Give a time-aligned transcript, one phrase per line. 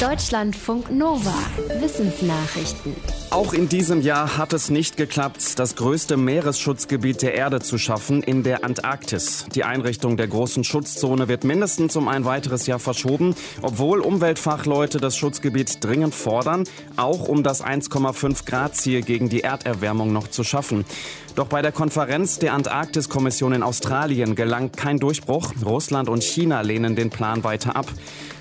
[0.00, 1.32] Deutschlandfunk Nova.
[1.80, 2.94] Wissensnachrichten.
[3.30, 8.22] Auch in diesem Jahr hat es nicht geklappt, das größte Meeresschutzgebiet der Erde zu schaffen
[8.22, 9.46] in der Antarktis.
[9.54, 15.16] Die Einrichtung der großen Schutzzone wird mindestens um ein weiteres Jahr verschoben, obwohl Umweltfachleute das
[15.16, 16.64] Schutzgebiet dringend fordern,
[16.96, 20.84] auch um das 1,5 Grad Ziel gegen die Erderwärmung noch zu schaffen.
[21.36, 25.54] Doch bei der Konferenz der Antarktiskommission in Australien gelang kein Durchbruch.
[25.64, 27.86] Russland und China lehnen den Plan weiter ab.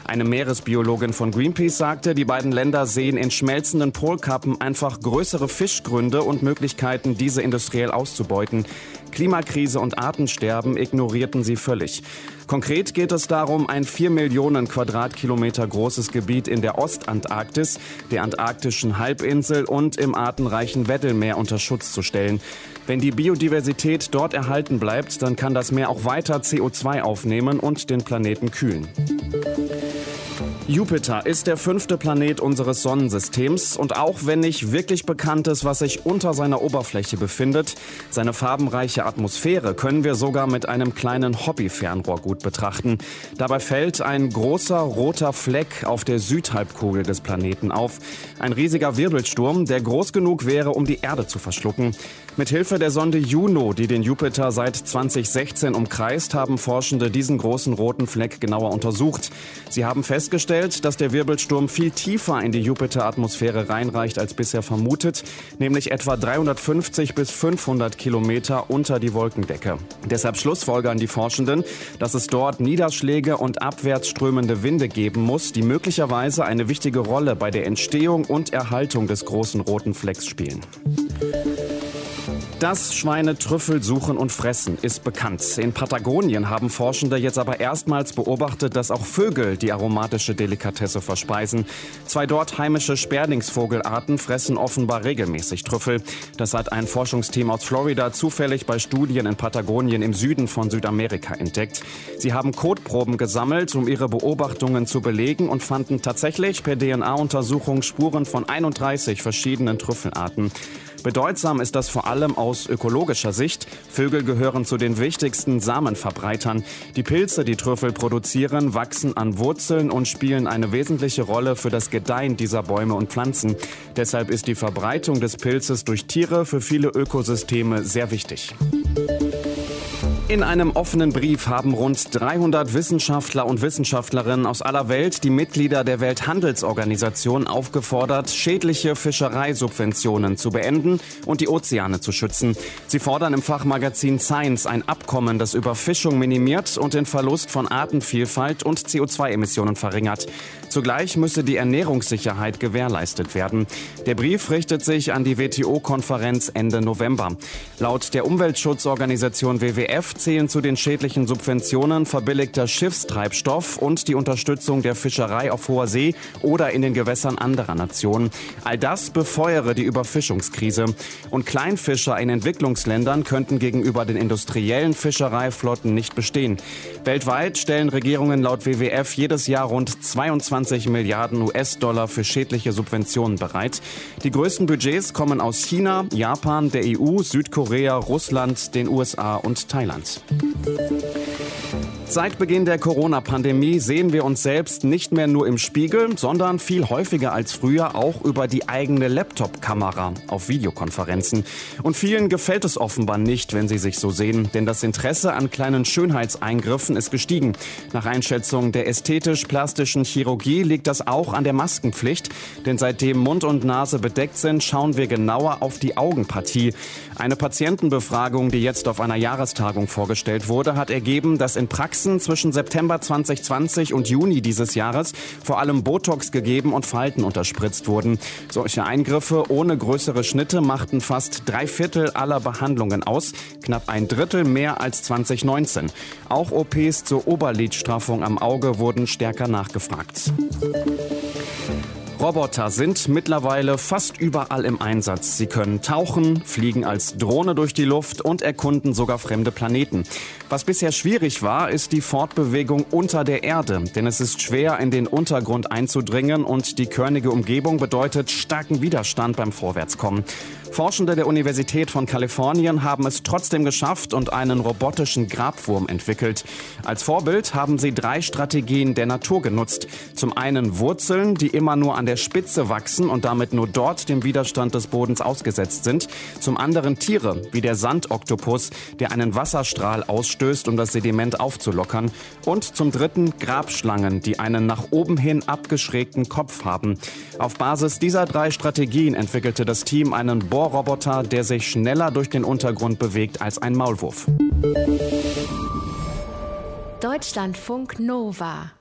[0.08, 6.22] Eine Meeresbiologin von Greenpeace sagte, die beiden Länder sehen in schmelzenden Polkappen einfach größere Fischgründe
[6.22, 8.66] und Möglichkeiten, diese industriell auszubeuten.
[9.12, 12.04] Klimakrise und Artensterben ignorierten sie völlig.
[12.46, 17.80] Konkret geht es darum, ein 4 Millionen Quadratkilometer großes Gebiet in der Ostantarktis,
[18.12, 22.42] der antarktischen Halbinsel und im artenreichen Weddellmeer unter Schutz zu stellen.
[22.86, 27.90] Wenn die Biodiversität dort erhalten bleibt, dann kann das Meer auch weiter CO2 aufnehmen und
[27.90, 28.88] den Planeten kühlen.
[30.68, 35.78] Jupiter ist der fünfte Planet unseres Sonnensystems und auch wenn nicht wirklich bekannt ist, was
[35.78, 37.76] sich unter seiner Oberfläche befindet,
[38.10, 42.98] seine farbenreiche Atmosphäre können wir sogar mit einem kleinen Hobbyfernrohr gut betrachten.
[43.38, 48.00] Dabei fällt ein großer roter Fleck auf der Südhalbkugel des Planeten auf.
[48.40, 51.96] Ein riesiger Wirbelsturm, der groß genug wäre, um die Erde zu verschlucken.
[52.38, 57.72] Mit Hilfe der Sonde Juno, die den Jupiter seit 2016 umkreist, haben Forschende diesen großen
[57.72, 59.30] roten Fleck genauer untersucht.
[59.70, 65.24] Sie haben festgestellt, dass der Wirbelsturm viel tiefer in die Jupiteratmosphäre reinreicht als bisher vermutet,
[65.60, 69.78] nämlich etwa 350 bis 500 Kilometer unter die Wolkendecke.
[70.10, 71.64] Deshalb schlussfolgern die Forschenden,
[72.00, 77.36] dass es dort Niederschläge und abwärts strömende Winde geben muss, die möglicherweise eine wichtige Rolle
[77.36, 80.62] bei der Entstehung und Erhaltung des großen roten Flecks spielen.
[82.66, 85.60] Dass Schweine Trüffel suchen und fressen, ist bekannt.
[85.60, 91.68] In Patagonien haben Forschende jetzt aber erstmals beobachtet, dass auch Vögel die aromatische Delikatesse verspeisen.
[92.08, 96.02] Zwei dort heimische Sperlingsvogelarten fressen offenbar regelmäßig Trüffel.
[96.38, 101.36] Das hat ein Forschungsteam aus Florida zufällig bei Studien in Patagonien im Süden von Südamerika
[101.36, 101.84] entdeckt.
[102.18, 108.26] Sie haben Kotproben gesammelt, um ihre Beobachtungen zu belegen und fanden tatsächlich per DNA-Untersuchung Spuren
[108.26, 110.52] von 31 verschiedenen Trüffelarten.
[111.06, 113.68] Bedeutsam ist das vor allem aus ökologischer Sicht.
[113.92, 116.64] Vögel gehören zu den wichtigsten Samenverbreitern.
[116.96, 121.92] Die Pilze, die Trüffel produzieren, wachsen an Wurzeln und spielen eine wesentliche Rolle für das
[121.92, 123.56] Gedeihen dieser Bäume und Pflanzen.
[123.96, 128.56] Deshalb ist die Verbreitung des Pilzes durch Tiere für viele Ökosysteme sehr wichtig.
[130.28, 135.84] In einem offenen Brief haben rund 300 Wissenschaftler und Wissenschaftlerinnen aus aller Welt die Mitglieder
[135.84, 142.58] der Welthandelsorganisation aufgefordert, schädliche Fischereisubventionen zu beenden und die Ozeane zu schützen.
[142.88, 148.64] Sie fordern im Fachmagazin Science ein Abkommen, das Überfischung minimiert und den Verlust von Artenvielfalt
[148.64, 150.26] und CO2-Emissionen verringert.
[150.70, 153.68] Zugleich müsse die Ernährungssicherheit gewährleistet werden.
[154.08, 157.38] Der Brief richtet sich an die WTO-Konferenz Ende November.
[157.78, 164.96] Laut der Umweltschutzorganisation WWF zählen zu den schädlichen Subventionen verbilligter Schiffstreibstoff und die Unterstützung der
[164.96, 168.32] Fischerei auf hoher See oder in den Gewässern anderer Nationen.
[168.64, 170.86] All das befeuere die Überfischungskrise.
[171.30, 176.58] Und Kleinfischer in Entwicklungsländern könnten gegenüber den industriellen Fischereiflotten nicht bestehen.
[177.04, 183.82] Weltweit stellen Regierungen laut WWF jedes Jahr rund 22 Milliarden US-Dollar für schädliche Subventionen bereit.
[184.24, 190.05] Die größten Budgets kommen aus China, Japan, der EU, Südkorea, Russland, den USA und Thailand.
[190.06, 191.85] Records.
[192.08, 196.88] Seit Beginn der Corona-Pandemie sehen wir uns selbst nicht mehr nur im Spiegel, sondern viel
[196.88, 201.46] häufiger als früher auch über die eigene Laptop-Kamera auf Videokonferenzen.
[201.82, 205.50] Und vielen gefällt es offenbar nicht, wenn sie sich so sehen, denn das Interesse an
[205.50, 207.54] kleinen Schönheitseingriffen ist gestiegen.
[207.92, 212.30] Nach Einschätzung der ästhetisch-plastischen Chirurgie liegt das auch an der Maskenpflicht,
[212.66, 216.74] denn seitdem Mund und Nase bedeckt sind, schauen wir genauer auf die Augenpartie.
[217.16, 222.52] Eine Patientenbefragung, die jetzt auf einer Jahrestagung vorgestellt wurde, hat ergeben, dass in Praxen zwischen
[222.52, 228.20] September 2020 und Juni dieses Jahres vor allem Botox gegeben und Falten unterspritzt wurden.
[228.52, 233.32] Solche Eingriffe ohne größere Schnitte machten fast drei Viertel aller Behandlungen aus,
[233.64, 235.90] knapp ein Drittel mehr als 2019.
[236.28, 240.34] Auch OPs zur Oberlidstraffung am Auge wurden stärker nachgefragt.
[242.26, 245.38] Roboter sind mittlerweile fast überall im Einsatz.
[245.38, 250.06] Sie können tauchen, fliegen als Drohne durch die Luft und erkunden sogar fremde Planeten.
[250.50, 254.90] Was bisher schwierig war, ist die Fortbewegung unter der Erde, denn es ist schwer, in
[254.90, 260.24] den Untergrund einzudringen und die körnige Umgebung bedeutet starken Widerstand beim Vorwärtskommen.
[260.72, 266.44] Forschende der Universität von Kalifornien haben es trotzdem geschafft und einen robotischen Grabwurm entwickelt.
[266.84, 269.88] Als Vorbild haben sie drei Strategien der Natur genutzt.
[270.16, 274.24] Zum einen Wurzeln, die immer nur an der Spitze wachsen und damit nur dort dem
[274.24, 276.10] Widerstand des Bodens ausgesetzt sind.
[276.42, 282.12] Zum anderen Tiere, wie der Sandoktopus, der einen Wasserstrahl ausstößt, um das Sediment aufzulockern.
[282.46, 287.00] Und zum dritten Grabschlangen, die einen nach oben hin abgeschrägten Kopf haben.
[287.40, 292.30] Auf Basis dieser drei Strategien entwickelte das Team einen Bohr Bohrroboter, der sich schneller durch
[292.30, 294.26] den Untergrund bewegt als ein Maulwurf.
[297.02, 298.72] Deutschlandfunk Nova